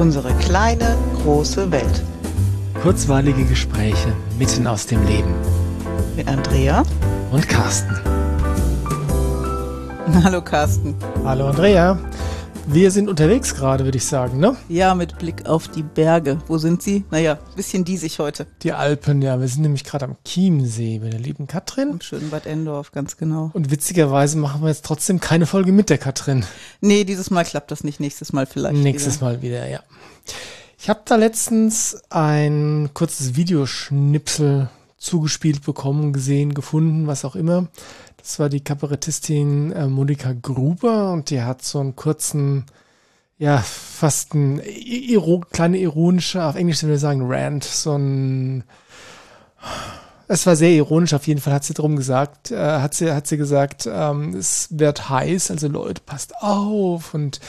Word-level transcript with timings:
Unsere 0.00 0.32
kleine, 0.36 0.96
große 1.22 1.70
Welt. 1.70 2.02
Kurzweilige 2.82 3.44
Gespräche 3.44 4.14
mitten 4.38 4.66
aus 4.66 4.86
dem 4.86 5.06
Leben. 5.06 5.34
Mit 6.16 6.26
Andrea 6.26 6.84
und 7.30 7.46
Carsten. 7.46 7.94
Hallo 10.24 10.40
Carsten. 10.40 10.94
Hallo 11.22 11.48
Andrea. 11.48 11.98
Wir 12.72 12.92
sind 12.92 13.08
unterwegs 13.08 13.56
gerade, 13.56 13.82
würde 13.82 13.98
ich 13.98 14.04
sagen, 14.04 14.38
ne? 14.38 14.56
Ja, 14.68 14.94
mit 14.94 15.18
Blick 15.18 15.44
auf 15.46 15.66
die 15.66 15.82
Berge. 15.82 16.38
Wo 16.46 16.56
sind 16.56 16.84
sie? 16.84 17.04
Naja, 17.10 17.36
bisschen 17.56 17.84
diesig 17.84 18.20
heute. 18.20 18.46
Die 18.62 18.70
Alpen, 18.70 19.22
ja. 19.22 19.40
Wir 19.40 19.48
sind 19.48 19.62
nämlich 19.62 19.82
gerade 19.82 20.04
am 20.04 20.16
Chiemsee 20.24 21.00
bei 21.00 21.10
der 21.10 21.18
lieben 21.18 21.48
Katrin. 21.48 21.90
Am 21.90 22.00
schönen 22.00 22.30
Bad 22.30 22.46
Endorf, 22.46 22.92
ganz 22.92 23.16
genau. 23.16 23.50
Und 23.54 23.72
witzigerweise 23.72 24.38
machen 24.38 24.62
wir 24.62 24.68
jetzt 24.68 24.84
trotzdem 24.84 25.18
keine 25.18 25.46
Folge 25.46 25.72
mit 25.72 25.90
der 25.90 25.98
Katrin. 25.98 26.44
Nee, 26.80 27.02
dieses 27.02 27.28
Mal 27.28 27.44
klappt 27.44 27.72
das 27.72 27.82
nicht. 27.82 27.98
Nächstes 27.98 28.32
Mal 28.32 28.46
vielleicht. 28.46 28.76
Nächstes 28.76 29.16
wieder. 29.16 29.26
Mal 29.26 29.42
wieder, 29.42 29.68
ja. 29.68 29.80
Ich 30.78 30.88
habe 30.88 31.00
da 31.06 31.16
letztens 31.16 32.00
ein 32.08 32.90
kurzes 32.94 33.34
Videoschnipsel 33.34 34.68
zugespielt 35.00 35.64
bekommen, 35.64 36.12
gesehen, 36.12 36.54
gefunden, 36.54 37.06
was 37.06 37.24
auch 37.24 37.34
immer. 37.34 37.68
Das 38.18 38.38
war 38.38 38.50
die 38.50 38.62
Kabarettistin 38.62 39.72
äh, 39.72 39.86
Monika 39.88 40.34
Gruber 40.34 41.12
und 41.12 41.30
die 41.30 41.42
hat 41.42 41.62
so 41.62 41.80
einen 41.80 41.96
kurzen, 41.96 42.66
ja, 43.38 43.58
fast 43.58 44.34
ein 44.34 44.60
kleine 45.50 45.78
ironischer, 45.78 46.46
auf 46.46 46.54
Englisch 46.54 46.82
würde 46.82 46.96
ich 46.96 47.00
sagen, 47.00 47.22
Rant, 47.24 47.64
so 47.64 47.96
ein 47.96 48.64
es 50.32 50.46
war 50.46 50.54
sehr 50.54 50.70
ironisch, 50.70 51.12
auf 51.12 51.26
jeden 51.26 51.40
Fall 51.40 51.52
hat 51.52 51.64
sie 51.64 51.74
drum 51.74 51.96
gesagt, 51.96 52.52
äh, 52.52 52.56
hat 52.56 52.94
sie, 52.94 53.12
hat 53.12 53.26
sie 53.26 53.36
gesagt, 53.36 53.88
ähm, 53.92 54.36
es 54.36 54.68
wird 54.70 55.10
heiß, 55.10 55.50
also 55.50 55.66
Leute, 55.66 56.02
passt 56.06 56.36
auf 56.40 57.14
und 57.14 57.40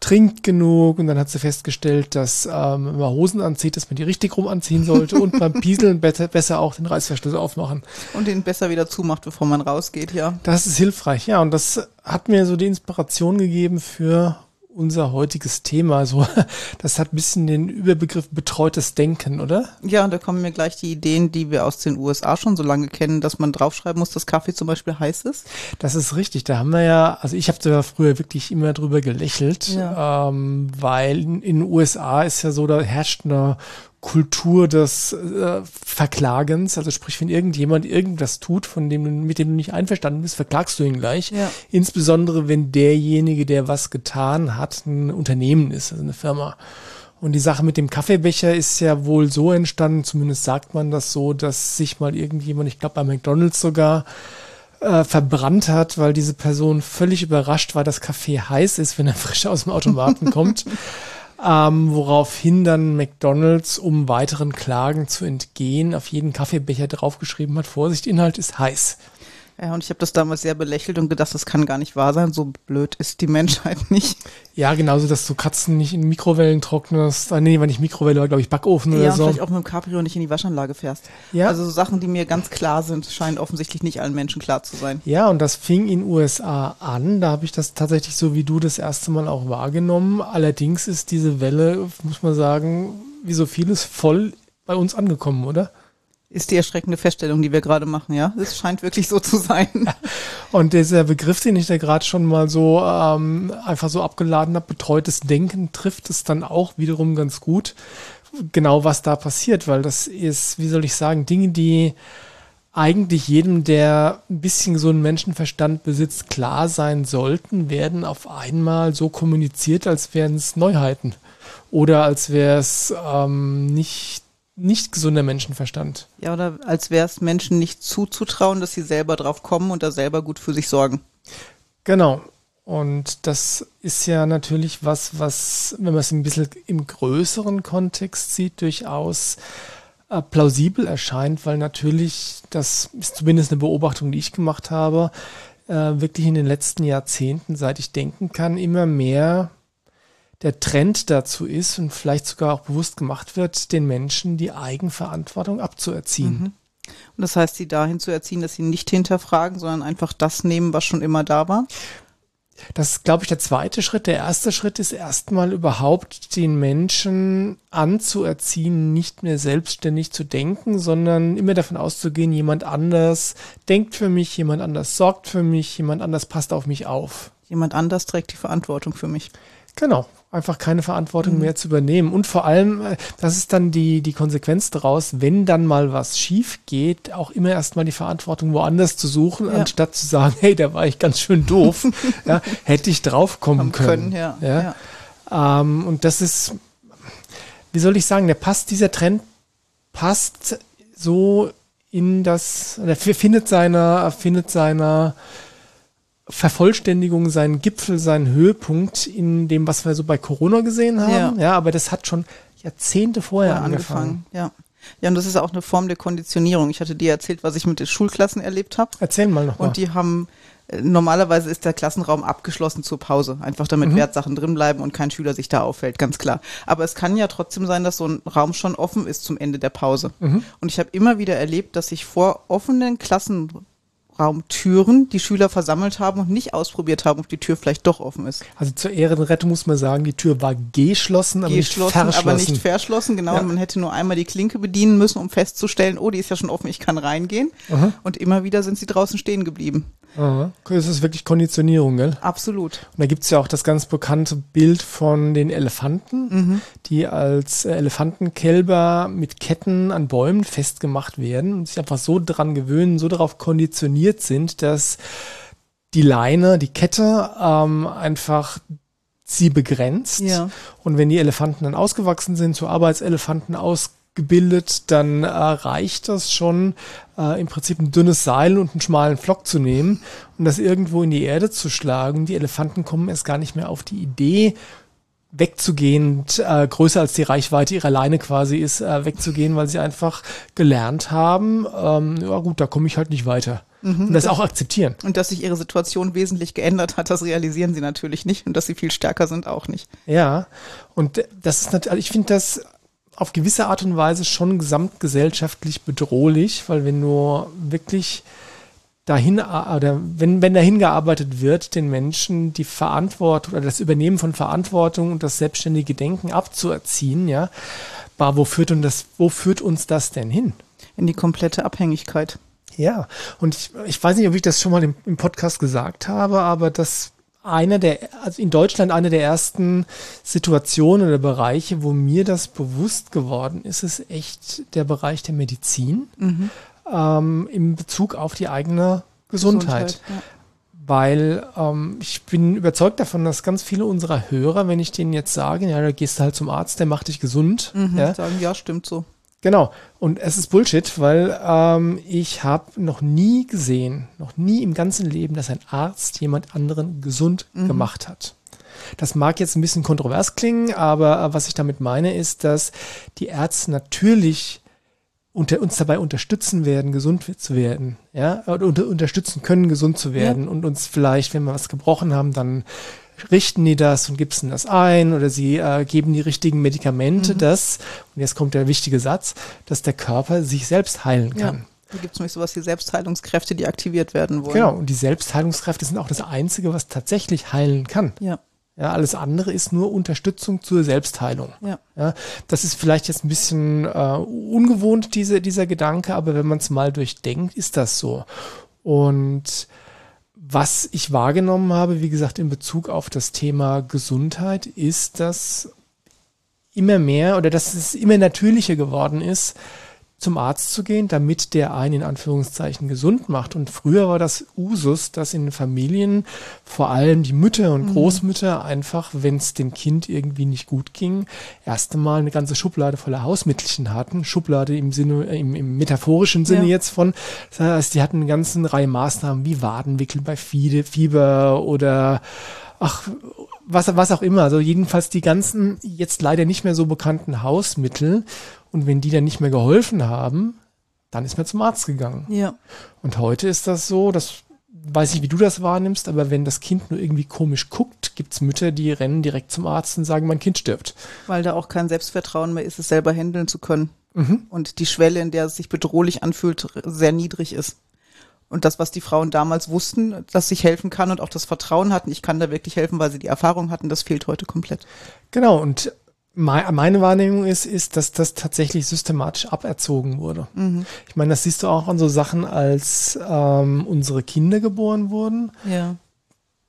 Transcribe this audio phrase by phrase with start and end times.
[0.00, 0.98] trinkt genug.
[0.98, 4.38] Und dann hat sie festgestellt, dass ähm, wenn man Hosen anzieht, dass man die richtig
[4.38, 7.82] rum anziehen sollte und beim Pieseln besser, besser auch den Reißverschluss aufmachen.
[8.14, 10.38] Und den besser wieder zumacht, bevor man rausgeht, ja.
[10.42, 11.42] Das ist hilfreich, ja.
[11.42, 14.38] Und das hat mir so die Inspiration gegeben für
[14.74, 16.06] unser heutiges Thema.
[16.06, 16.26] So,
[16.78, 19.68] das hat ein bisschen den Überbegriff betreutes Denken, oder?
[19.82, 22.62] Ja, und da kommen mir gleich die Ideen, die wir aus den USA schon so
[22.62, 25.46] lange kennen, dass man draufschreiben muss, dass Kaffee zum Beispiel heiß ist.
[25.78, 26.44] Das ist richtig.
[26.44, 30.28] Da haben wir ja, also ich habe da früher wirklich immer drüber gelächelt, ja.
[30.28, 33.56] ähm, weil in, in den USA ist ja so, da herrscht eine
[34.00, 39.54] Kultur des äh, Verklagens, also sprich, wenn irgendjemand irgendwas tut, von dem mit dem du
[39.54, 41.30] nicht einverstanden bist, verklagst du ihn gleich.
[41.30, 41.50] Ja.
[41.70, 46.56] Insbesondere wenn derjenige, der was getan hat, ein Unternehmen ist, also eine Firma.
[47.20, 51.12] Und die Sache mit dem Kaffeebecher ist ja wohl so entstanden, zumindest sagt man das
[51.12, 54.06] so, dass sich mal irgendjemand, ich glaube bei McDonald's sogar,
[54.80, 59.14] äh, verbrannt hat, weil diese Person völlig überrascht war, dass Kaffee heiß ist, wenn er
[59.14, 60.64] frisch aus dem Automaten kommt.
[61.44, 68.06] ähm, woraufhin dann McDonald's, um weiteren Klagen zu entgehen, auf jeden Kaffeebecher draufgeschrieben hat, Vorsicht,
[68.06, 68.98] Inhalt ist heiß.
[69.62, 72.14] Ja, und ich habe das damals sehr belächelt und gedacht, das kann gar nicht wahr
[72.14, 72.32] sein.
[72.32, 74.16] So blöd ist die Menschheit nicht.
[74.54, 77.30] Ja, genauso, dass du Katzen nicht in Mikrowellen trocknest.
[77.30, 79.22] Ah, nee, war nicht Mikrowelle, glaube ich Backofen ja, oder so.
[79.24, 81.10] Ja, vielleicht auch mit dem Cabrio nicht in die Waschanlage fährst.
[81.32, 81.48] Ja.
[81.48, 84.76] Also so Sachen, die mir ganz klar sind, scheinen offensichtlich nicht allen Menschen klar zu
[84.76, 85.02] sein.
[85.04, 87.20] Ja, und das fing in USA an.
[87.20, 90.22] Da habe ich das tatsächlich so wie du das erste Mal auch wahrgenommen.
[90.22, 92.94] Allerdings ist diese Welle, muss man sagen,
[93.24, 94.32] wie so vieles voll
[94.64, 95.70] bei uns angekommen, oder?
[96.30, 98.32] Ist die erschreckende Feststellung, die wir gerade machen, ja.
[98.40, 99.68] Es scheint wirklich so zu sein.
[100.52, 104.66] Und dieser Begriff, den ich da gerade schon mal so ähm, einfach so abgeladen habe,
[104.68, 107.74] betreutes Denken, trifft es dann auch wiederum ganz gut,
[108.52, 111.94] genau was da passiert, weil das ist, wie soll ich sagen, Dinge, die
[112.72, 118.94] eigentlich jedem, der ein bisschen so einen Menschenverstand besitzt, klar sein sollten, werden auf einmal
[118.94, 121.14] so kommuniziert, als wären es Neuheiten.
[121.72, 124.22] Oder als wäre es ähm, nicht
[124.60, 126.08] nicht gesunder Menschenverstand.
[126.18, 129.90] Ja, oder als wäre es Menschen nicht zuzutrauen, dass sie selber drauf kommen und da
[129.90, 131.00] selber gut für sich sorgen.
[131.84, 132.20] Genau.
[132.64, 138.34] Und das ist ja natürlich was, was, wenn man es ein bisschen im größeren Kontext
[138.34, 139.38] sieht, durchaus
[140.08, 145.10] äh, plausibel erscheint, weil natürlich, das ist zumindest eine Beobachtung, die ich gemacht habe,
[145.68, 149.50] äh, wirklich in den letzten Jahrzehnten, seit ich denken kann, immer mehr
[150.42, 155.60] der Trend dazu ist und vielleicht sogar auch bewusst gemacht wird, den Menschen die Eigenverantwortung
[155.60, 156.40] abzuerziehen.
[156.40, 156.52] Mhm.
[157.16, 160.72] Und das heißt, sie dahin zu erziehen, dass sie nicht hinterfragen, sondern einfach das nehmen,
[160.72, 161.66] was schon immer da war?
[162.74, 164.06] Das ist, glaube ich, der zweite Schritt.
[164.06, 171.36] Der erste Schritt ist erstmal überhaupt den Menschen anzuerziehen, nicht mehr selbstständig zu denken, sondern
[171.36, 173.34] immer davon auszugehen, jemand anders
[173.68, 177.30] denkt für mich, jemand anders sorgt für mich, jemand anders passt auf mich auf.
[177.48, 179.30] Jemand anders trägt die Verantwortung für mich.
[179.80, 181.40] Genau, einfach keine Verantwortung mhm.
[181.40, 182.12] mehr zu übernehmen.
[182.12, 186.18] Und vor allem, äh, das ist dann die, die Konsequenz daraus, wenn dann mal was
[186.18, 189.54] schief geht, auch immer erstmal die Verantwortung woanders zu suchen, ja.
[189.54, 191.86] anstatt zu sagen, hey, da war ich ganz schön doof.
[192.26, 194.10] ja, hätte ich draufkommen können.
[194.10, 194.12] können.
[194.12, 194.36] ja.
[194.42, 194.74] ja.
[195.30, 195.60] ja.
[195.60, 196.56] Ähm, und das ist,
[197.72, 199.22] wie soll ich sagen, der passt, dieser Trend
[199.94, 200.58] passt
[200.94, 201.50] so
[201.90, 205.14] in das, er findet seiner, findet seiner
[206.30, 211.12] Vervollständigung, seinen Gipfel, seinen Höhepunkt in dem, was wir so bei Corona gesehen haben.
[211.12, 212.24] Ja, ja aber das hat schon
[212.62, 214.00] Jahrzehnte vorher ja, angefangen.
[214.00, 214.26] angefangen.
[214.32, 214.52] Ja.
[215.02, 216.70] Ja, und das ist auch eine Form der Konditionierung.
[216.70, 218.90] Ich hatte dir erzählt, was ich mit den Schulklassen erlebt habe.
[218.98, 219.66] Erzähl mal noch mal.
[219.66, 220.26] Und die haben
[220.68, 223.96] äh, normalerweise ist der Klassenraum abgeschlossen zur Pause, einfach damit mhm.
[223.96, 226.40] Wertsachen drin bleiben und kein Schüler sich da auffällt, ganz klar.
[226.66, 229.58] Aber es kann ja trotzdem sein, dass so ein Raum schon offen ist zum Ende
[229.58, 230.12] der Pause.
[230.20, 230.44] Mhm.
[230.60, 233.50] Und ich habe immer wieder erlebt, dass ich vor offenen Klassen
[234.20, 238.26] Klassenraumtüren die Schüler versammelt haben und nicht ausprobiert haben, ob die Tür vielleicht doch offen
[238.26, 238.44] ist.
[238.56, 242.28] Also zur Ehrenrettung muss man sagen, die Tür war geschlossen, aber geschlossen, nicht verschlossen.
[242.28, 243.34] Aber nicht verschlossen, genau.
[243.36, 243.42] Ja.
[243.42, 246.50] Man hätte nur einmal die Klinke bedienen müssen, um festzustellen, oh, die ist ja schon
[246.50, 247.50] offen, ich kann reingehen.
[247.70, 247.92] Aha.
[248.02, 249.86] Und immer wieder sind sie draußen stehen geblieben.
[250.16, 250.52] Aha.
[250.64, 252.16] Das ist wirklich Konditionierung, gell?
[252.20, 252.86] Absolut.
[252.92, 256.60] Und da gibt's ja auch das ganz bekannte Bild von den Elefanten, mhm.
[256.86, 262.98] die als Elefantenkälber mit Ketten an Bäumen festgemacht werden und sich einfach so dran gewöhnen,
[262.98, 264.98] so darauf konditioniert sind, dass
[265.94, 268.58] die Leine, die Kette ähm, einfach
[269.24, 270.20] sie begrenzt.
[270.20, 270.50] Ja.
[270.82, 276.32] Und wenn die Elefanten dann ausgewachsen sind, zu Arbeitselefanten aus gebildet, dann äh, reicht das
[276.32, 276.74] schon,
[277.16, 280.02] äh, im Prinzip ein dünnes Seil und einen schmalen Flock zu nehmen
[280.38, 282.26] und das irgendwo in die Erde zu schlagen.
[282.26, 284.54] Die Elefanten kommen erst gar nicht mehr auf die Idee,
[285.32, 290.22] wegzugehen, äh, größer als die Reichweite ihrer Leine quasi ist, äh, wegzugehen, weil sie einfach
[290.54, 293.62] gelernt haben, ähm, ja gut, da komme ich halt nicht weiter.
[293.82, 294.96] Mhm, und das, das, auch akzeptieren.
[295.04, 298.66] Und dass sich ihre Situation wesentlich geändert hat, das realisieren sie natürlich nicht und dass
[298.66, 299.88] sie viel stärker sind auch nicht.
[300.04, 300.46] Ja,
[300.94, 302.60] und das ist natürlich, also ich finde das
[303.20, 308.22] auf gewisse Art und Weise schon gesamtgesellschaftlich bedrohlich, weil wenn du wirklich
[309.04, 314.32] dahin oder wenn, wenn dahin gearbeitet wird, den Menschen die Verantwortung oder das Übernehmen von
[314.32, 317.50] Verantwortung und das selbstständige Denken abzuerziehen, ja,
[318.16, 320.54] aber wo führt uns das, wo führt uns das denn hin?
[320.96, 322.38] In die komplette Abhängigkeit.
[322.76, 323.06] Ja,
[323.38, 326.40] und ich, ich weiß nicht, ob ich das schon mal im, im Podcast gesagt habe,
[326.40, 329.86] aber das einer der, also in Deutschland eine der ersten
[330.22, 336.08] Situationen oder Bereiche, wo mir das bewusst geworden ist, ist echt der Bereich der Medizin
[336.18, 336.50] mhm.
[336.90, 339.86] ähm, in Bezug auf die eigene Gesundheit.
[339.86, 340.22] Gesundheit ja.
[340.86, 345.32] Weil ähm, ich bin überzeugt davon, dass ganz viele unserer Hörer, wenn ich denen jetzt
[345.32, 347.72] sage, ja, da gehst du halt zum Arzt, der macht dich gesund.
[347.74, 349.04] Mhm, ja, sagen, ja, stimmt so.
[349.42, 349.72] Genau.
[349.98, 355.08] Und es ist Bullshit, weil ähm, ich habe noch nie gesehen, noch nie im ganzen
[355.08, 357.68] Leben, dass ein Arzt jemand anderen gesund mhm.
[357.68, 358.34] gemacht hat.
[358.96, 362.72] Das mag jetzt ein bisschen kontrovers klingen, aber äh, was ich damit meine, ist, dass
[363.18, 364.60] die Ärzte natürlich
[365.32, 370.12] unter, uns dabei unterstützen werden, gesund zu werden, ja, oder unter, unterstützen können, gesund zu
[370.12, 370.50] werden ja.
[370.50, 372.64] und uns vielleicht, wenn wir was gebrochen haben, dann
[373.30, 377.38] richten die das und gibsten das ein oder sie äh, geben die richtigen Medikamente, mhm.
[377.38, 377.78] dass,
[378.14, 379.34] und jetzt kommt der wichtige Satz,
[379.66, 381.56] dass der Körper sich selbst heilen kann.
[381.56, 381.64] Ja.
[381.92, 384.54] Da gibt es nämlich sowas wie Selbstheilungskräfte, die aktiviert werden wollen.
[384.54, 388.12] Genau, und die Selbstheilungskräfte sind auch das Einzige, was tatsächlich heilen kann.
[388.20, 388.38] Ja.
[388.76, 391.52] Ja, alles andere ist nur Unterstützung zur Selbstheilung.
[391.60, 391.78] Ja.
[391.96, 392.14] ja
[392.48, 396.70] das ist vielleicht jetzt ein bisschen äh, ungewohnt, diese, dieser Gedanke, aber wenn man es
[396.70, 398.24] mal durchdenkt, ist das so.
[398.82, 399.68] Und
[400.42, 405.72] was ich wahrgenommen habe, wie gesagt, in Bezug auf das Thema Gesundheit, ist, dass
[406.72, 409.56] immer mehr oder dass es immer natürlicher geworden ist,
[410.20, 413.56] zum Arzt zu gehen, damit der einen in Anführungszeichen gesund macht.
[413.56, 416.26] Und früher war das Usus, dass in Familien
[416.62, 417.92] vor allem die Mütter und mhm.
[417.94, 421.24] Großmütter einfach, wenn es dem Kind irgendwie nicht gut ging,
[421.64, 424.22] erst einmal eine ganze Schublade voller Hausmittelchen hatten.
[424.24, 426.68] Schublade im Sinne, im, im metaphorischen Sinne ja.
[426.68, 427.14] jetzt von,
[427.48, 432.20] das heißt, die hatten eine ganze Reihe Maßnahmen wie Wadenwickel bei Fieber oder
[432.78, 433.08] ach,
[433.66, 434.42] was, was auch immer.
[434.42, 438.24] Also jedenfalls die ganzen jetzt leider nicht mehr so bekannten Hausmittel.
[438.72, 440.58] Und wenn die dann nicht mehr geholfen haben,
[441.10, 442.26] dann ist man zum Arzt gegangen.
[442.28, 442.54] Ja.
[443.02, 446.60] Und heute ist das so, das weiß ich, wie du das wahrnimmst, aber wenn das
[446.60, 450.38] Kind nur irgendwie komisch guckt, gibt's Mütter, die rennen direkt zum Arzt und sagen, mein
[450.38, 450.94] Kind stirbt.
[451.26, 453.90] Weil da auch kein Selbstvertrauen mehr ist, es selber handeln zu können.
[454.14, 454.46] Mhm.
[454.48, 457.76] Und die Schwelle, in der es sich bedrohlich anfühlt, sehr niedrig ist.
[458.48, 461.92] Und das, was die Frauen damals wussten, dass ich helfen kann und auch das Vertrauen
[461.92, 464.86] hatten, ich kann da wirklich helfen, weil sie die Erfahrung hatten, das fehlt heute komplett.
[465.30, 465.92] Genau, und
[466.34, 470.46] meine Wahrnehmung ist, ist, dass das tatsächlich systematisch aberzogen wurde.
[470.54, 470.86] Mhm.
[471.08, 475.52] Ich meine, das siehst du auch an so Sachen, als ähm, unsere Kinder geboren wurden.
[475.68, 475.96] Ja.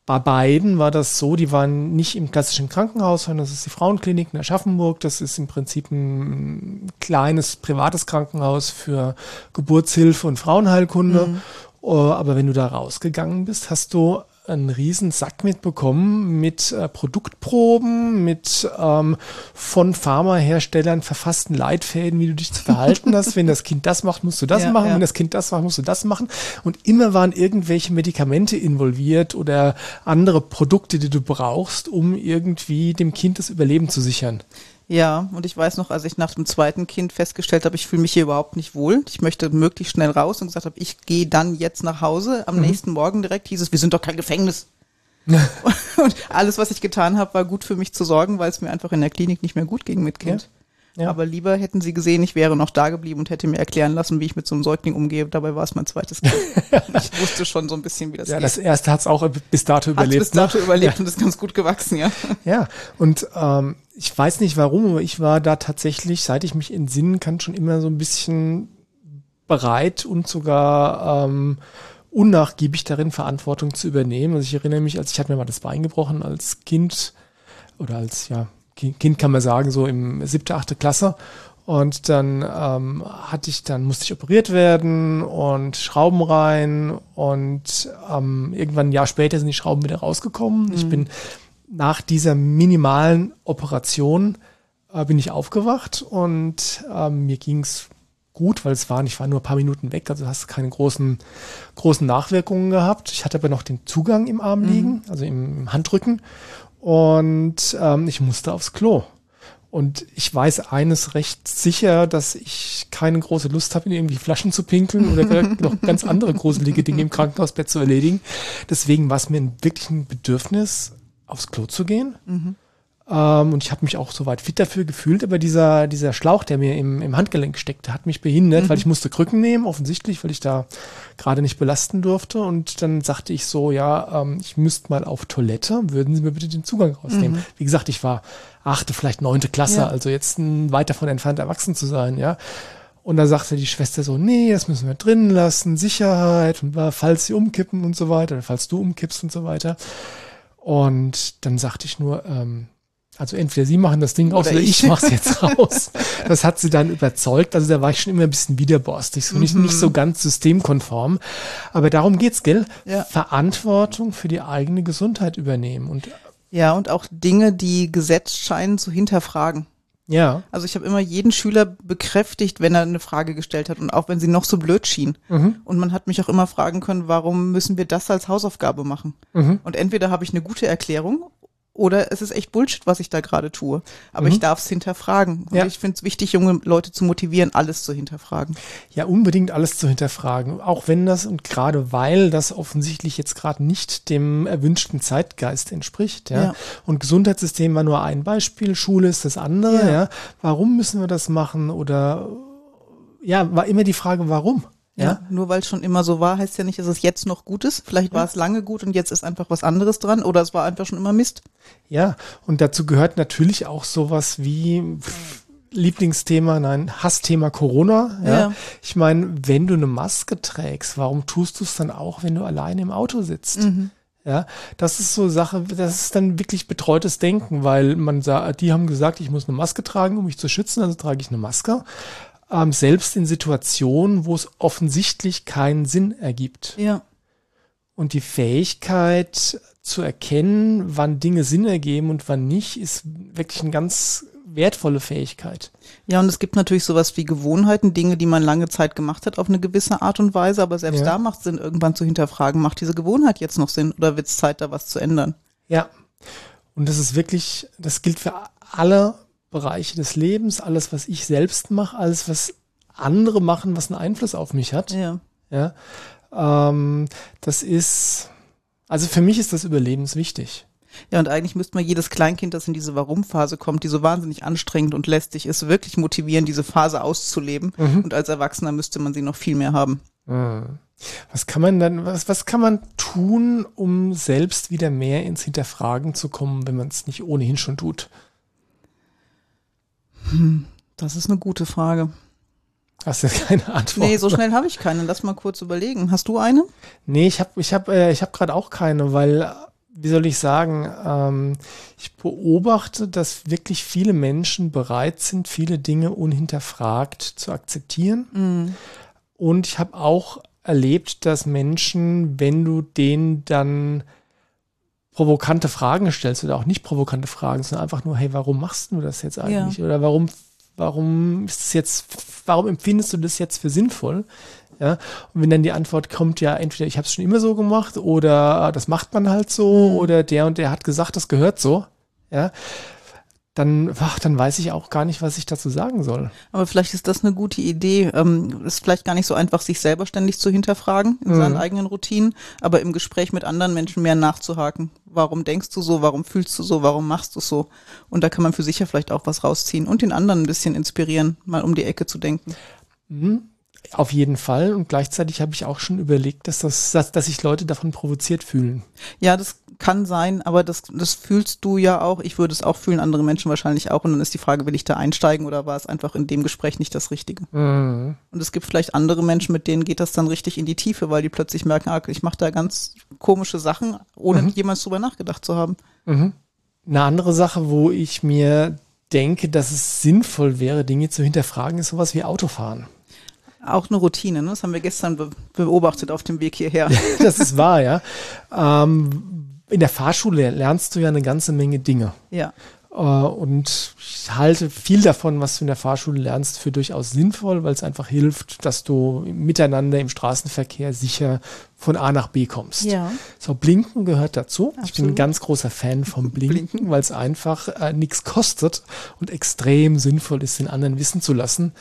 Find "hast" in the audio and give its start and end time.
13.70-13.94, 23.16-23.36, 100.26-100.48, 293.06-293.24, 296.12-296.28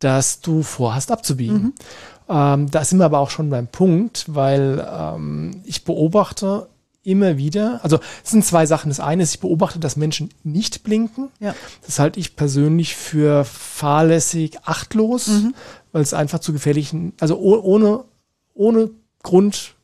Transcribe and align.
dass 0.00 0.40
du 0.40 0.62
vorhast 0.62 1.10
abzubiegen. 1.10 1.56
Mhm. 1.56 1.74
Ähm, 2.28 2.70
da 2.70 2.84
sind 2.84 2.98
wir 2.98 3.06
aber 3.06 3.20
auch 3.20 3.30
schon 3.30 3.48
beim 3.48 3.66
Punkt, 3.66 4.26
weil 4.28 4.86
ähm, 4.92 5.62
ich 5.64 5.84
beobachte 5.84 6.68
immer 7.02 7.38
wieder, 7.38 7.80
also 7.82 8.00
es 8.24 8.30
sind 8.30 8.44
zwei 8.44 8.66
Sachen. 8.66 8.88
Das 8.90 9.00
eine 9.00 9.22
ist, 9.22 9.34
ich 9.34 9.40
beobachte, 9.40 9.78
dass 9.78 9.96
Menschen 9.96 10.30
nicht 10.44 10.82
blinken. 10.82 11.28
Ja. 11.40 11.54
Das 11.86 11.98
halte 11.98 12.20
ich 12.20 12.36
persönlich 12.36 12.96
für 12.96 13.44
fahrlässig 13.44 14.58
achtlos, 14.64 15.28
mhm. 15.28 15.54
weil 15.92 16.02
es 16.02 16.12
einfach 16.12 16.40
zu 16.40 16.52
gefährlichen, 16.52 17.12
also 17.20 17.38
ohne, 17.38 18.04
ohne 18.54 18.90
Grund 19.22 19.74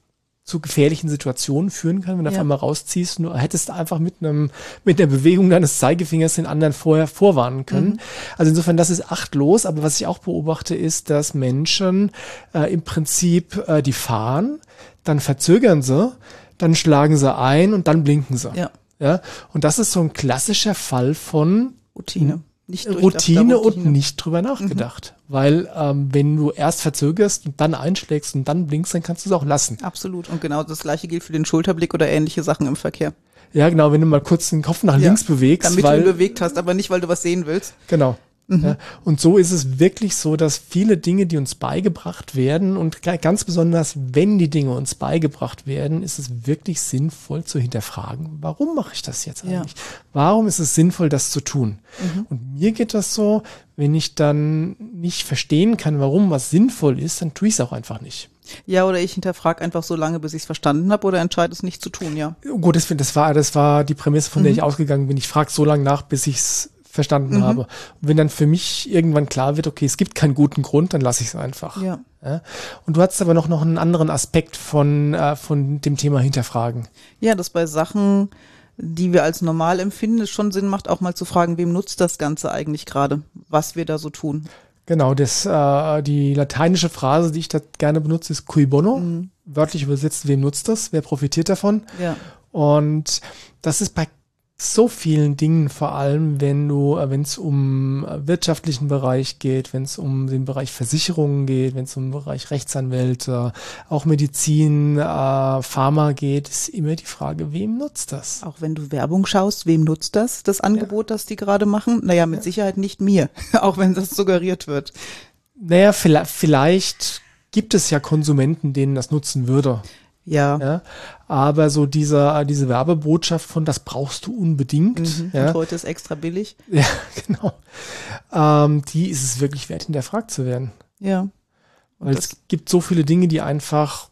zu 0.45 0.61
gefährlichen 0.61 1.09
Situationen 1.09 1.71
führen 1.71 2.03
kann, 2.03 2.19
wenn 2.19 2.27
du 2.27 2.31
ja. 2.31 2.37
auf 2.37 2.41
einmal 2.41 2.59
rausziehst 2.59 3.19
und 3.19 3.25
du 3.25 3.35
hättest 3.35 3.71
einfach 3.71 3.99
mit 3.99 4.17
einem, 4.21 4.51
mit 4.85 4.99
der 4.99 5.07
Bewegung 5.07 5.49
deines 5.49 5.79
Zeigefingers 5.79 6.35
den 6.35 6.45
anderen 6.45 6.75
vorher 6.75 7.07
vorwarnen 7.07 7.65
können. 7.65 7.93
Mhm. 7.93 8.01
Also 8.37 8.51
insofern, 8.51 8.77
das 8.77 8.91
ist 8.91 9.11
achtlos, 9.11 9.65
aber 9.65 9.83
was 9.83 9.99
ich 9.99 10.07
auch 10.07 10.19
beobachte, 10.19 10.75
ist, 10.75 11.09
dass 11.09 11.33
Menschen 11.33 12.11
äh, 12.53 12.71
im 12.71 12.83
Prinzip 12.83 13.67
äh, 13.67 13.83
die 13.83 13.95
fahren, 13.95 14.61
dann 15.03 15.19
verzögern 15.19 15.81
sie, 15.81 16.13
dann 16.59 16.75
schlagen 16.75 17.17
sie 17.17 17.35
ein 17.35 17.75
und 17.75 17.89
dann 17.89 18.05
blinken 18.05 18.37
sie. 18.37 18.51
Ja. 18.55 18.71
Ja. 18.99 19.21
Und 19.53 19.65
das 19.65 19.79
ist 19.79 19.93
so 19.93 20.01
ein 20.01 20.13
klassischer 20.13 20.75
Fall 20.75 21.15
von 21.15 21.75
Routine. 21.97 22.41
Nicht 22.67 22.89
Routine, 22.89 23.03
Routine, 23.03 23.59
und 23.59 23.87
nicht 23.87 24.17
drüber 24.17 24.41
nachgedacht. 24.41 25.15
Mhm. 25.17 25.33
Weil 25.33 25.71
ähm, 25.77 26.09
wenn 26.13 26.37
du 26.37 26.51
erst 26.51 26.81
verzögerst 26.81 27.45
und 27.45 27.61
dann 27.61 27.75
einschlägst 27.75 28.35
und 28.35 28.49
dann 28.49 28.67
blinkst, 28.67 28.95
dann 28.95 29.03
kannst 29.03 29.27
du 29.27 29.29
es 29.29 29.33
auch 29.35 29.45
lassen. 29.45 29.79
Absolut. 29.83 30.31
Und 30.31 30.41
genau 30.41 30.63
das 30.63 30.81
gleiche 30.81 31.07
gilt 31.07 31.23
für 31.25 31.35
den 31.35 31.45
Schulterblick 31.45 31.93
oder 31.93 32.09
ähnliche 32.09 32.43
Sachen 32.43 32.67
im 32.67 32.77
Verkehr. 32.77 33.13
Ja, 33.53 33.69
genau, 33.69 33.93
wenn 33.93 34.01
du 34.01 34.07
mal 34.07 34.23
kurz 34.23 34.51
den 34.51 34.63
Kopf 34.63 34.83
nach 34.83 34.95
ja, 34.95 35.09
links 35.09 35.25
bewegst. 35.25 35.71
Damit 35.71 35.85
weil, 35.85 36.01
du 36.01 36.07
ihn 36.07 36.13
bewegt 36.15 36.41
hast, 36.41 36.57
aber 36.57 36.73
nicht, 36.73 36.89
weil 36.89 37.03
du 37.03 37.09
was 37.09 37.21
sehen 37.21 37.45
willst. 37.45 37.75
Genau. 37.87 38.17
Mhm. 38.47 38.65
Ja, 38.65 38.77
und 39.05 39.21
so 39.21 39.39
ist 39.39 39.53
es 39.53 39.79
wirklich 39.79 40.17
so, 40.17 40.37
dass 40.37 40.59
viele 40.59 40.99
Dinge, 40.99 41.27
die 41.27 41.39
uns 41.39 41.55
beigebracht 41.55 42.37
werden 42.37 42.77
und 42.77 43.01
ganz 43.03 43.45
besonders, 43.45 43.95
wenn 43.97 44.39
die 44.39 44.51
Dinge 44.51 44.73
uns 44.73 44.95
beigebracht 44.95 45.67
werden, 45.67 46.03
ist 46.03 46.19
es 46.19 46.47
wirklich 46.47 46.83
sinnvoll 46.83 47.45
zu 47.45 47.59
hinterfragen, 47.59 48.39
warum 48.41 48.75
mache 48.75 48.93
ich 48.95 49.03
das 49.03 49.25
jetzt 49.25 49.45
eigentlich? 49.45 49.73
Ja. 49.73 49.83
Warum 50.13 50.47
ist 50.47 50.59
es 50.59 50.75
sinnvoll, 50.75 51.09
das 51.09 51.31
zu 51.31 51.41
tun? 51.41 51.79
Mhm. 51.99 52.27
Und 52.29 52.55
mir 52.55 52.73
geht 52.73 52.93
das 52.93 53.15
so, 53.15 53.43
wenn 53.77 53.95
ich 53.95 54.15
dann 54.15 54.77
nicht 54.93 55.23
verstehen 55.23 55.77
kann, 55.77 55.99
warum 55.99 56.31
was 56.31 56.51
sinnvoll 56.51 57.01
ist, 57.01 57.23
dann 57.23 57.33
tue 57.33 57.49
ich 57.49 57.55
es 57.55 57.61
auch 57.61 57.73
einfach 57.73 58.01
nicht. 58.01 58.29
Ja, 58.67 58.85
oder 58.85 59.01
ich 59.01 59.15
hinterfrage 59.15 59.63
einfach 59.63 59.83
so 59.83 59.97
lange, 59.97 60.21
bis 60.21 60.35
ich 60.35 60.43
es 60.43 60.47
verstanden 60.47 60.93
habe, 60.93 61.07
oder 61.07 61.19
entscheide 61.19 61.53
es 61.53 61.63
nicht 61.63 61.81
zu 61.81 61.89
tun, 61.89 62.15
ja. 62.15 62.37
Gut, 62.61 62.77
das, 62.77 62.89
das, 62.89 63.17
war, 63.17 63.33
das 63.33 63.55
war 63.55 63.85
die 63.85 63.95
Prämisse, 63.95 64.31
von 64.31 64.43
mhm. 64.43 64.45
der 64.45 64.53
ich 64.53 64.63
ausgegangen 64.63 65.09
bin. 65.09 65.17
Ich 65.17 65.29
frage 65.29 65.51
so 65.51 65.65
lange 65.65 65.83
nach, 65.83 66.03
bis 66.03 66.27
ich 66.27 66.37
es 66.37 66.71
verstanden 66.95 67.39
mhm. 67.39 67.43
habe. 67.43 67.61
Und 67.63 67.69
wenn 68.01 68.17
dann 68.17 68.29
für 68.29 68.47
mich 68.47 68.91
irgendwann 68.91 69.29
klar 69.29 69.57
wird, 69.57 69.67
okay, 69.67 69.85
es 69.85 69.97
gibt 69.97 70.15
keinen 70.15 70.35
guten 70.35 70.63
Grund, 70.63 70.95
dann 70.95 71.01
lasse 71.01 71.23
ich 71.23 71.29
es 71.29 71.37
einfach. 71.37 71.83
Ja. 71.83 71.99
ja. 72.25 72.41
Und 72.87 72.97
du 72.97 73.03
hattest 73.03 73.21
aber 73.21 73.35
noch, 73.35 73.49
noch 73.49 73.63
einen 73.63 73.79
anderen 73.79 74.11
Aspekt 74.11 74.57
von, 74.57 75.13
äh, 75.13 75.35
von 75.35 75.81
dem 75.81 75.97
Thema 75.97 76.21
Hinterfragen. 76.21 76.87
Ja, 77.19 77.35
dass 77.35 77.51
bei 77.51 77.67
Sachen, 77.67 78.31
die 78.77 79.13
wir 79.13 79.25
als 79.25 79.43
normal 79.43 79.81
empfinden, 79.81 80.21
es 80.21 80.31
schon 80.31 80.53
Sinn 80.53 80.69
macht, 80.69 80.89
auch 80.89 81.01
mal 81.01 81.15
zu 81.15 81.25
fragen, 81.25 81.59
wem 81.59 81.73
nutzt 81.73 82.01
das 82.01 82.17
Ganze 82.17 82.53
eigentlich 82.53 82.87
gerade, 82.87 83.23
was 83.49 83.75
wir 83.75 83.87
da 83.87 83.99
so 83.99 84.11
tun. 84.11 84.49
Genau, 84.87 85.15
das, 85.15 85.47
äh, 85.47 86.03
die 86.03 86.35
lateinische 86.35 86.91
Phrase, 86.91 87.33
die 87.33 87.41
ich 87.41 87.49
da 87.49 87.59
gerne 87.79 88.01
benutze, 88.01 88.33
ist 88.33 88.47
cui 88.47 88.67
bono. 88.67 88.99
Mhm. 88.99 89.31
Wörtlich 89.47 89.83
übersetzt, 89.83 90.29
wem 90.29 90.41
nutzt 90.41 90.69
das? 90.69 90.93
Wer 90.93 91.03
profitiert 91.03 91.49
davon? 91.49 91.83
Ja. 92.01 92.17
Und 92.53 93.21
das 93.63 93.81
ist 93.81 93.97
bei 93.97 94.07
so 94.57 94.87
vielen 94.87 95.37
Dingen, 95.37 95.69
vor 95.69 95.95
allem 95.95 96.41
wenn 96.41 96.69
du, 96.69 96.97
äh, 96.97 97.11
wenn 97.11 97.23
es 97.23 97.39
um 97.39 98.07
äh, 98.07 98.27
wirtschaftlichen 98.27 98.87
Bereich 98.87 99.41
geht, 99.41 99.73
wenn 99.73 99.83
es 99.83 99.99
um 99.99 100.29
den 100.29 100.45
Bereich 100.45 100.71
Versicherungen 100.71 101.47
geht, 101.47 101.75
wenn 101.75 101.85
es 101.85 101.97
um 101.97 102.05
den 102.05 102.11
Bereich 102.13 102.53
Rechtsanwälte, 102.53 103.53
auch 103.89 104.05
Medizin, 104.05 104.97
äh, 104.97 105.03
Pharma 105.63 106.13
geht, 106.13 106.49
ist 106.49 106.69
immer 106.69 106.95
die 106.95 107.05
Frage, 107.05 107.53
wem 107.53 107.79
nutzt 107.79 108.13
das? 108.13 108.45
Auch 108.45 108.57
wenn 108.61 108.77
du 108.77 108.93
Werbung 108.93 109.27
schaust, 109.27 109.67
wem 109.67 109.83
nutzt 109.83 110.15
das, 110.15 110.45
das 110.45 110.61
Angebot, 110.61 111.11
ja. 111.11 111.17
das 111.17 111.27
die 111.27 111.37
gerade 111.37 111.67
machen? 111.67 112.01
Naja, 112.05 112.27
mit 112.27 112.41
ja. 112.41 112.45
Sicherheit 112.45 112.77
nicht 112.77 113.01
mir, 113.01 113.31
auch 113.55 113.77
wenn 113.77 113.95
das 113.95 114.11
suggeriert 114.11 114.69
wird. 114.69 114.93
Naja, 115.61 115.93
vielleicht, 115.93 116.31
vielleicht 116.31 117.23
gibt 117.51 117.75
es 117.75 117.91
ja 117.91 117.99
Konsumenten, 117.99 118.73
denen 118.73 118.95
das 118.95 119.11
nutzen 119.11 119.49
würde. 119.49 119.83
Ja. 120.25 120.59
ja. 120.59 120.83
Aber 121.29 121.71
so 121.71 121.87
dieser, 121.87 122.45
diese 122.45 122.69
Werbebotschaft 122.69 123.47
von, 123.47 123.65
das 123.65 123.81
brauchst 123.81 124.27
du 124.27 124.37
unbedingt. 124.37 125.01
Mhm. 125.01 125.31
Ja. 125.33 125.49
Und 125.49 125.55
heute 125.55 125.75
ist 125.75 125.85
extra 125.85 126.15
billig. 126.15 126.57
Ja, 126.71 126.85
genau. 127.27 127.53
Ähm, 128.33 128.83
die 128.93 129.11
ist 129.11 129.23
es 129.23 129.41
wirklich 129.41 129.69
wert, 129.69 129.85
hinterfragt 129.85 130.31
zu 130.31 130.47
werden. 130.47 130.73
Ja. 130.99 131.29
Weil 131.99 132.17
es 132.17 132.37
gibt 132.49 132.69
so 132.69 132.81
viele 132.81 133.05
Dinge, 133.05 133.29
die 133.29 133.41
einfach 133.41 134.09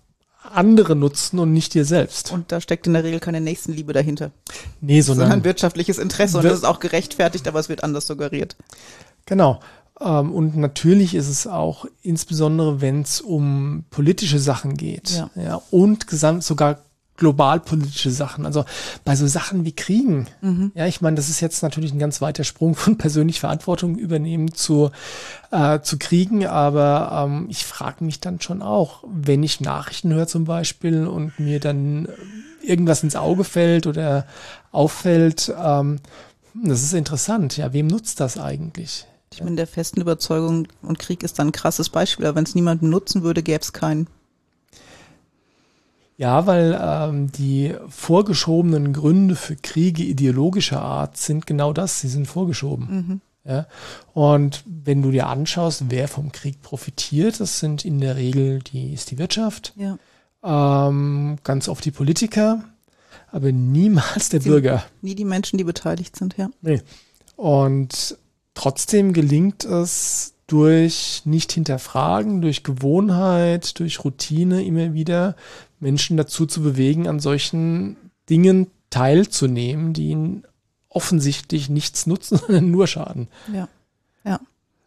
andere 0.50 0.96
nutzen 0.96 1.38
und 1.38 1.52
nicht 1.52 1.74
dir 1.74 1.84
selbst. 1.84 2.32
Und 2.32 2.52
da 2.52 2.60
steckt 2.60 2.86
in 2.86 2.94
der 2.94 3.04
Regel 3.04 3.20
keine 3.20 3.40
Nächstenliebe 3.40 3.92
dahinter. 3.92 4.32
Nee, 4.80 5.00
sondern, 5.00 5.26
sondern 5.28 5.44
wirtschaftliches 5.44 5.98
Interesse. 5.98 6.38
Und 6.38 6.44
das 6.44 6.54
ist 6.54 6.64
auch 6.64 6.80
gerechtfertigt, 6.80 7.46
aber 7.48 7.60
es 7.60 7.68
wird 7.68 7.84
anders 7.84 8.06
suggeriert. 8.06 8.56
Genau. 9.26 9.60
Ähm, 10.00 10.32
und 10.32 10.56
natürlich 10.56 11.14
ist 11.14 11.28
es 11.28 11.46
auch 11.46 11.86
insbesondere, 12.02 12.80
wenn 12.80 13.02
es 13.02 13.20
um 13.20 13.84
politische 13.90 14.38
Sachen 14.38 14.76
geht. 14.76 15.10
Ja. 15.10 15.30
ja 15.36 15.62
und 15.70 16.06
gesamt 16.06 16.44
sogar 16.44 16.78
globalpolitische 17.16 18.10
Sachen. 18.10 18.46
Also 18.46 18.64
bei 19.04 19.14
so 19.14 19.26
Sachen 19.26 19.64
wie 19.64 19.72
Kriegen. 19.72 20.26
Mhm. 20.40 20.72
Ja, 20.74 20.86
ich 20.86 21.00
meine, 21.00 21.16
das 21.16 21.28
ist 21.28 21.40
jetzt 21.40 21.62
natürlich 21.62 21.92
ein 21.92 21.98
ganz 21.98 22.20
weiter 22.20 22.42
Sprung 22.42 22.74
von 22.74 22.98
persönlich 22.98 23.38
Verantwortung 23.38 23.96
übernehmen 23.96 24.52
zu, 24.52 24.90
äh, 25.50 25.80
zu 25.80 25.98
Kriegen, 25.98 26.46
aber 26.46 27.26
ähm, 27.26 27.46
ich 27.48 27.64
frage 27.64 28.04
mich 28.04 28.20
dann 28.20 28.40
schon 28.40 28.62
auch, 28.62 29.04
wenn 29.06 29.42
ich 29.42 29.60
Nachrichten 29.60 30.12
höre 30.12 30.26
zum 30.26 30.44
Beispiel 30.44 31.06
und 31.06 31.38
mir 31.38 31.60
dann 31.60 32.08
irgendwas 32.62 33.02
ins 33.02 33.16
Auge 33.16 33.44
fällt 33.44 33.86
oder 33.86 34.26
auffällt, 34.72 35.52
ähm, 35.56 35.98
hm, 36.54 36.68
das 36.68 36.82
ist 36.82 36.94
interessant. 36.94 37.56
Ja, 37.56 37.72
wem 37.72 37.86
nutzt 37.86 38.20
das 38.20 38.38
eigentlich? 38.38 39.06
Ich 39.32 39.42
bin 39.42 39.56
der 39.56 39.66
festen 39.66 40.00
Überzeugung, 40.00 40.68
und 40.82 40.98
Krieg 40.98 41.22
ist 41.22 41.38
dann 41.38 41.48
ein 41.48 41.52
krasses 41.52 41.88
Beispiel, 41.88 42.26
aber 42.26 42.36
wenn 42.36 42.44
es 42.44 42.54
niemanden 42.54 42.90
nutzen 42.90 43.22
würde, 43.22 43.42
gäbe 43.42 43.60
es 43.60 43.72
keinen. 43.72 44.06
Ja, 46.16 46.46
weil 46.46 46.78
ähm, 46.80 47.32
die 47.32 47.74
vorgeschobenen 47.88 48.92
Gründe 48.92 49.34
für 49.34 49.56
Kriege 49.56 50.04
ideologischer 50.04 50.80
Art 50.80 51.16
sind 51.16 51.46
genau 51.46 51.72
das, 51.72 52.00
sie 52.00 52.08
sind 52.08 52.26
vorgeschoben. 52.26 52.86
Mhm. 52.90 53.20
Ja? 53.44 53.66
Und 54.12 54.62
wenn 54.66 55.02
du 55.02 55.10
dir 55.10 55.26
anschaust, 55.26 55.86
wer 55.88 56.08
vom 56.08 56.30
Krieg 56.30 56.62
profitiert, 56.62 57.40
das 57.40 57.58
sind 57.58 57.84
in 57.84 58.00
der 58.00 58.16
Regel 58.16 58.60
die, 58.60 58.92
ist 58.92 59.10
die 59.10 59.18
Wirtschaft, 59.18 59.72
ja. 59.76 59.98
ähm, 60.44 61.38
ganz 61.42 61.68
oft 61.68 61.84
die 61.84 61.90
Politiker, 61.90 62.62
aber 63.32 63.50
niemals 63.50 64.28
der 64.28 64.40
die, 64.40 64.48
Bürger. 64.48 64.84
Nie 65.00 65.14
die 65.14 65.24
Menschen, 65.24 65.56
die 65.58 65.64
beteiligt 65.64 66.14
sind, 66.14 66.36
ja. 66.36 66.50
Nee. 66.60 66.82
Und 67.36 68.16
trotzdem 68.54 69.12
gelingt 69.12 69.64
es 69.64 70.34
durch 70.46 71.22
nicht 71.24 71.52
hinterfragen, 71.52 72.42
durch 72.42 72.62
Gewohnheit, 72.62 73.78
durch 73.78 74.04
Routine 74.04 74.64
immer 74.64 74.92
wieder 74.92 75.36
Menschen 75.80 76.16
dazu 76.16 76.46
zu 76.46 76.62
bewegen, 76.62 77.08
an 77.08 77.20
solchen 77.20 77.96
Dingen 78.28 78.70
teilzunehmen, 78.90 79.94
die 79.94 80.10
ihnen 80.10 80.44
offensichtlich 80.88 81.70
nichts 81.70 82.06
nutzen, 82.06 82.36
sondern 82.46 82.70
nur 82.70 82.86
schaden. 82.86 83.28
Ja. 83.52 83.68
Ja. 84.24 84.40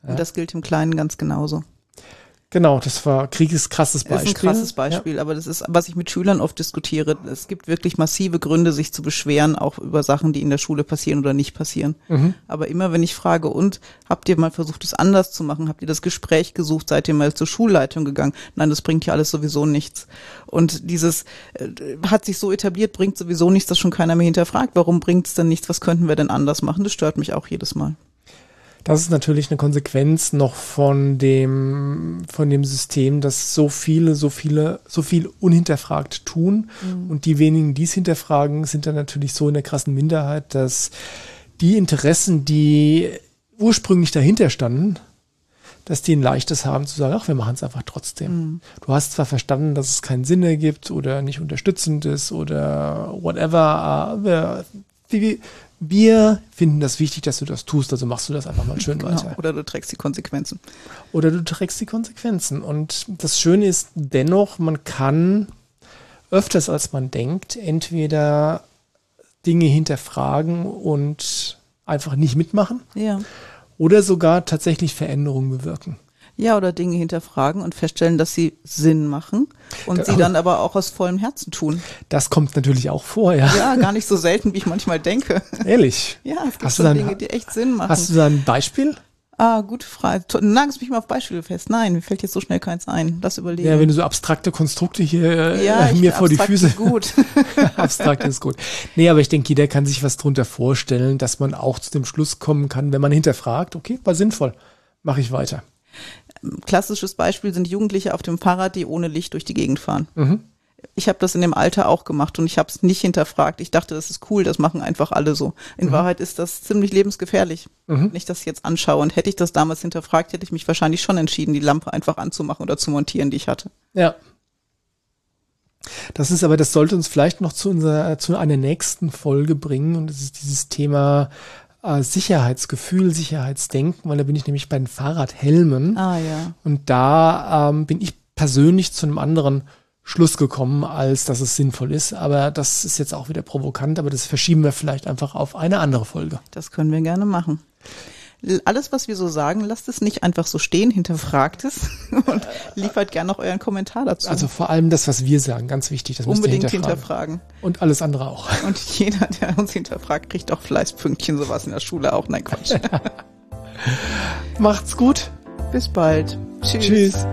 Und 0.03 0.09
ja. 0.09 0.15
das 0.15 0.33
gilt 0.33 0.53
im 0.53 0.61
Kleinen 0.61 0.95
ganz 0.95 1.17
genauso. 1.17 1.63
Genau, 2.55 2.79
das 2.79 3.05
war 3.05 3.27
Krieges 3.27 3.67
krasses 3.67 4.05
Beispiel. 4.05 4.31
Ist 4.31 4.37
ein 4.37 4.39
krasses 4.39 4.71
Beispiel, 4.71 5.15
ja. 5.15 5.21
aber 5.21 5.35
das 5.35 5.45
ist, 5.45 5.65
was 5.67 5.89
ich 5.89 5.97
mit 5.97 6.09
Schülern 6.09 6.39
oft 6.39 6.57
diskutiere. 6.57 7.17
Es 7.29 7.49
gibt 7.49 7.67
wirklich 7.67 7.97
massive 7.97 8.39
Gründe, 8.39 8.71
sich 8.71 8.93
zu 8.93 9.01
beschweren, 9.01 9.57
auch 9.57 9.77
über 9.77 10.03
Sachen, 10.03 10.31
die 10.31 10.41
in 10.41 10.49
der 10.49 10.57
Schule 10.57 10.85
passieren 10.85 11.19
oder 11.19 11.33
nicht 11.33 11.53
passieren. 11.53 11.95
Mhm. 12.07 12.33
Aber 12.47 12.69
immer 12.69 12.93
wenn 12.93 13.03
ich 13.03 13.13
frage, 13.13 13.49
und 13.49 13.81
habt 14.07 14.29
ihr 14.29 14.39
mal 14.39 14.51
versucht, 14.51 14.85
es 14.85 14.93
anders 14.93 15.33
zu 15.33 15.43
machen? 15.43 15.67
Habt 15.67 15.81
ihr 15.81 15.87
das 15.89 16.01
Gespräch 16.01 16.53
gesucht? 16.53 16.87
Seid 16.87 17.09
ihr 17.09 17.13
mal 17.13 17.33
zur 17.33 17.45
Schulleitung 17.45 18.05
gegangen? 18.05 18.31
Nein, 18.55 18.69
das 18.69 18.81
bringt 18.81 19.05
ja 19.05 19.11
alles 19.11 19.31
sowieso 19.31 19.65
nichts. 19.65 20.07
Und 20.45 20.89
dieses 20.89 21.25
äh, 21.55 21.67
hat 22.07 22.23
sich 22.23 22.37
so 22.37 22.53
etabliert, 22.53 22.93
bringt 22.93 23.17
sowieso 23.17 23.49
nichts, 23.49 23.67
dass 23.67 23.79
schon 23.79 23.91
keiner 23.91 24.15
mehr 24.15 24.23
hinterfragt. 24.23 24.75
Warum 24.75 25.01
bringt 25.01 25.27
es 25.27 25.33
denn 25.33 25.49
nichts? 25.49 25.67
Was 25.67 25.81
könnten 25.81 26.07
wir 26.07 26.15
denn 26.15 26.29
anders 26.29 26.61
machen? 26.61 26.85
Das 26.85 26.93
stört 26.93 27.17
mich 27.17 27.33
auch 27.33 27.47
jedes 27.47 27.75
Mal. 27.75 27.95
Das 28.85 29.01
ist 29.01 29.09
natürlich 29.09 29.49
eine 29.49 29.57
Konsequenz 29.57 30.31
noch 30.31 30.53
von 30.53 31.17
dem, 31.17 32.21
von 32.31 32.51
dem 32.51 32.63
System, 32.63 33.19
dass 33.19 33.55
so 33.55 33.67
viele, 33.67 34.13
so 34.13 34.29
viele, 34.29 34.79
so 34.87 35.01
viel 35.01 35.27
unhinterfragt 35.39 36.27
tun. 36.27 36.69
Mhm. 36.83 37.09
Und 37.09 37.25
die 37.25 37.39
wenigen, 37.39 37.73
die 37.73 37.83
es 37.83 37.93
hinterfragen, 37.93 38.63
sind 38.65 38.85
dann 38.85 38.93
natürlich 38.93 39.33
so 39.33 39.47
in 39.47 39.55
der 39.55 39.63
krassen 39.63 39.95
Minderheit, 39.95 40.53
dass 40.53 40.91
die 41.61 41.77
Interessen, 41.77 42.45
die 42.45 43.09
ursprünglich 43.57 44.11
dahinter 44.11 44.51
standen, 44.51 44.99
dass 45.85 46.03
die 46.03 46.15
ein 46.15 46.21
leichtes 46.21 46.63
haben 46.63 46.85
zu 46.85 46.95
sagen, 46.95 47.15
ach, 47.17 47.27
wir 47.27 47.33
machen 47.33 47.55
es 47.55 47.63
einfach 47.63 47.83
trotzdem. 47.87 48.37
Mhm. 48.37 48.61
Du 48.85 48.93
hast 48.93 49.13
zwar 49.13 49.25
verstanden, 49.25 49.73
dass 49.73 49.89
es 49.89 50.03
keinen 50.03 50.25
Sinn 50.25 50.43
ergibt 50.43 50.91
oder 50.91 51.23
nicht 51.23 51.41
unterstützend 51.41 52.05
ist 52.05 52.31
oder 52.31 53.17
whatever, 53.19 53.59
aber 53.59 54.63
wir, 55.09 55.37
wir 55.79 56.41
finden 56.51 56.79
das 56.79 56.99
wichtig, 56.99 57.23
dass 57.23 57.39
du 57.39 57.45
das 57.45 57.65
tust, 57.65 57.91
also 57.91 58.05
machst 58.05 58.29
du 58.29 58.33
das 58.33 58.47
einfach 58.47 58.65
mal 58.65 58.79
schön 58.79 58.99
genau. 58.99 59.11
weiter. 59.11 59.35
Oder 59.37 59.53
du 59.53 59.63
trägst 59.63 59.91
die 59.91 59.95
Konsequenzen. 59.95 60.59
Oder 61.11 61.31
du 61.31 61.43
trägst 61.43 61.79
die 61.81 61.85
Konsequenzen. 61.85 62.61
Und 62.61 63.05
das 63.07 63.39
Schöne 63.39 63.67
ist 63.67 63.89
dennoch, 63.95 64.59
man 64.59 64.83
kann 64.83 65.47
öfters 66.31 66.69
als 66.69 66.91
man 66.91 67.11
denkt, 67.11 67.55
entweder 67.55 68.63
Dinge 69.45 69.65
hinterfragen 69.65 70.65
und 70.65 71.59
einfach 71.85 72.15
nicht 72.15 72.35
mitmachen. 72.35 72.81
Ja. 72.95 73.19
Oder 73.77 74.01
sogar 74.01 74.45
tatsächlich 74.45 74.95
Veränderungen 74.95 75.49
bewirken. 75.49 75.97
Ja, 76.37 76.57
oder 76.57 76.73
Dinge 76.73 76.97
hinterfragen 76.97 77.61
und 77.61 77.75
feststellen, 77.75 78.17
dass 78.17 78.33
sie 78.33 78.57
Sinn 78.63 79.07
machen 79.07 79.47
und 79.85 79.99
da, 79.99 80.03
sie 80.03 80.17
dann 80.17 80.35
aber 80.35 80.59
auch 80.59 80.75
aus 80.75 80.89
vollem 80.89 81.17
Herzen 81.17 81.51
tun. 81.51 81.81
Das 82.09 82.29
kommt 82.29 82.57
natürlich 82.57 82.89
auch 82.89 83.03
vor, 83.03 83.33
ja. 83.33 83.49
Ja, 83.55 83.75
gar 83.75 83.93
nicht 83.93 84.05
so 84.05 84.17
selten, 84.17 84.53
wie 84.53 84.57
ich 84.57 84.65
manchmal 84.65 84.99
denke. 84.99 85.41
Ehrlich? 85.65 86.19
Ja, 86.23 86.37
es 86.45 86.53
gibt 86.53 86.65
hast 86.65 86.75
so 86.75 86.83
dann, 86.83 86.97
Dinge, 86.97 87.15
die 87.15 87.29
echt 87.29 87.53
Sinn 87.53 87.75
machen. 87.75 87.89
Hast 87.89 88.09
du 88.09 88.15
da 88.15 88.25
ein 88.25 88.43
Beispiel? 88.43 88.95
Ah, 89.37 89.61
gute 89.61 89.85
Frage. 89.85 90.23
Nagst 90.41 90.79
mich 90.79 90.89
mal 90.89 90.97
auf 90.97 91.07
Beispiele 91.07 91.43
fest. 91.43 91.69
Nein, 91.69 91.93
mir 91.93 92.01
fällt 92.01 92.21
jetzt 92.21 92.33
so 92.33 92.39
schnell 92.39 92.59
keins 92.59 92.87
ein. 92.87 93.19
Lass 93.21 93.37
überlegen. 93.37 93.67
Ja, 93.67 93.79
wenn 93.79 93.87
du 93.89 93.93
so 93.93 94.01
abstrakte 94.01 94.51
Konstrukte 94.51 95.03
hier 95.03 95.55
äh, 95.55 95.65
ja, 95.65 95.91
mir 95.93 96.13
vor 96.13 96.29
die 96.29 96.37
Füße. 96.37 96.67
Ist 96.67 96.77
gut. 96.77 97.13
abstrakt 97.75 98.23
ist 98.23 98.39
gut. 98.39 98.55
Nee, 98.95 99.09
aber 99.09 99.19
ich 99.19 99.27
denke, 99.27 99.49
jeder 99.49 99.67
kann 99.67 99.85
sich 99.85 100.03
was 100.03 100.15
drunter 100.15 100.45
vorstellen, 100.45 101.17
dass 101.17 101.39
man 101.39 101.53
auch 101.53 101.79
zu 101.79 101.91
dem 101.91 102.05
Schluss 102.05 102.39
kommen 102.39 102.69
kann, 102.69 102.93
wenn 102.93 103.01
man 103.01 103.11
hinterfragt, 103.11 103.75
okay, 103.75 103.99
war 104.05 104.15
sinnvoll, 104.15 104.53
mache 105.03 105.19
ich 105.19 105.33
weiter 105.33 105.63
klassisches 106.65 107.15
Beispiel 107.15 107.53
sind 107.53 107.67
Jugendliche 107.67 108.13
auf 108.13 108.21
dem 108.21 108.37
Fahrrad, 108.37 108.75
die 108.75 108.85
ohne 108.85 109.07
Licht 109.07 109.33
durch 109.33 109.45
die 109.45 109.53
Gegend 109.53 109.79
fahren. 109.79 110.07
Mhm. 110.15 110.41
Ich 110.93 111.09
habe 111.09 111.17
das 111.19 111.35
in 111.35 111.41
dem 111.41 111.53
Alter 111.53 111.89
auch 111.89 112.03
gemacht 112.03 112.37
und 112.37 112.45
ich 112.45 112.57
habe 112.57 112.69
es 112.69 112.83
nicht 112.83 113.01
hinterfragt. 113.01 113.59
Ich 113.59 113.71
dachte, 113.71 113.95
das 113.95 114.09
ist 114.09 114.29
cool, 114.29 114.43
das 114.43 114.59
machen 114.59 114.81
einfach 114.81 115.11
alle 115.11 115.35
so. 115.35 115.53
In 115.77 115.87
mhm. 115.87 115.91
Wahrheit 115.93 116.19
ist 116.19 116.37
das 116.37 116.61
ziemlich 116.61 116.93
lebensgefährlich, 116.93 117.67
mhm. 117.87 118.09
wenn 118.09 118.15
ich 118.15 118.25
das 118.25 118.45
jetzt 118.45 118.65
anschaue. 118.65 119.01
Und 119.01 119.15
hätte 119.15 119.29
ich 119.29 119.35
das 119.35 119.51
damals 119.51 119.81
hinterfragt, 119.81 120.33
hätte 120.33 120.43
ich 120.43 120.51
mich 120.51 120.67
wahrscheinlich 120.67 121.01
schon 121.01 121.17
entschieden, 121.17 121.53
die 121.53 121.59
Lampe 121.59 121.91
einfach 121.91 122.17
anzumachen 122.17 122.63
oder 122.63 122.77
zu 122.77 122.91
montieren, 122.91 123.31
die 123.31 123.37
ich 123.37 123.47
hatte. 123.47 123.71
Ja. 123.93 124.15
Das 126.13 126.31
ist 126.31 126.43
aber, 126.43 126.57
das 126.57 126.73
sollte 126.73 126.95
uns 126.95 127.07
vielleicht 127.07 127.41
noch 127.41 127.53
zu 127.53 127.69
unserer, 127.69 128.17
zu 128.17 128.35
einer 128.37 128.57
nächsten 128.57 129.11
Folge 129.11 129.55
bringen. 129.55 129.95
Und 129.95 130.07
das 130.07 130.21
ist 130.21 130.41
dieses 130.41 130.69
Thema 130.69 131.29
äh, 131.85 132.03
Sicherheitsgefühl, 132.03 133.13
Sicherheitsdenken, 133.13 134.09
weil 134.09 134.17
da 134.17 134.23
bin 134.23 134.35
ich 134.35 134.47
nämlich 134.47 134.69
bei 134.69 134.77
den 134.77 134.87
Fahrradhelmen. 134.87 135.97
Ah 135.97 136.17
ja. 136.17 136.53
Und 136.63 136.89
da 136.89 137.69
ähm, 137.69 137.85
bin 137.85 138.01
ich 138.01 138.13
persönlich 138.35 138.93
zu 138.93 139.05
einem 139.05 139.17
anderen 139.17 139.63
Schluss 140.03 140.37
gekommen, 140.37 140.83
als 140.83 141.25
dass 141.25 141.41
es 141.41 141.55
sinnvoll 141.55 141.91
ist. 141.91 142.13
Aber 142.13 142.51
das 142.51 142.85
ist 142.85 142.97
jetzt 142.97 143.13
auch 143.13 143.29
wieder 143.29 143.41
provokant, 143.41 143.97
aber 143.97 144.09
das 144.09 144.25
verschieben 144.25 144.63
wir 144.63 144.71
vielleicht 144.71 145.07
einfach 145.07 145.35
auf 145.35 145.55
eine 145.55 145.79
andere 145.79 146.05
Folge. 146.05 146.39
Das 146.51 146.71
können 146.71 146.91
wir 146.91 147.01
gerne 147.01 147.25
machen 147.25 147.59
alles, 148.65 148.91
was 148.91 149.07
wir 149.07 149.15
so 149.15 149.27
sagen, 149.27 149.61
lasst 149.61 149.87
es 149.89 150.01
nicht 150.01 150.23
einfach 150.23 150.45
so 150.45 150.59
stehen, 150.59 150.91
hinterfragt 150.91 151.63
es 151.63 151.89
und 152.11 152.47
liefert 152.75 153.11
gerne 153.11 153.27
noch 153.27 153.39
euren 153.39 153.59
Kommentar 153.59 154.05
dazu. 154.05 154.29
Also 154.29 154.47
vor 154.47 154.69
allem 154.69 154.89
das, 154.89 155.07
was 155.07 155.25
wir 155.25 155.39
sagen, 155.39 155.67
ganz 155.67 155.91
wichtig, 155.91 156.17
das 156.17 156.27
Unbedingt 156.27 156.69
hinterfragen. 156.69 157.39
hinterfragen. 157.39 157.41
Und 157.61 157.81
alles 157.81 158.01
andere 158.01 158.27
auch. 158.27 158.49
Und 158.65 158.77
jeder, 158.77 159.27
der 159.41 159.57
uns 159.57 159.73
hinterfragt, 159.73 160.29
kriegt 160.29 160.51
auch 160.51 160.61
Fleißpünktchen, 160.61 161.37
sowas 161.37 161.65
in 161.65 161.71
der 161.71 161.79
Schule 161.79 162.13
auch. 162.13 162.27
Nein, 162.27 162.43
Quatsch. 162.43 162.73
Macht's 164.59 164.95
gut. 164.95 165.31
Bis 165.71 165.87
bald. 165.87 166.37
Tschüss. 166.61 166.85
Tschüss. 166.85 167.25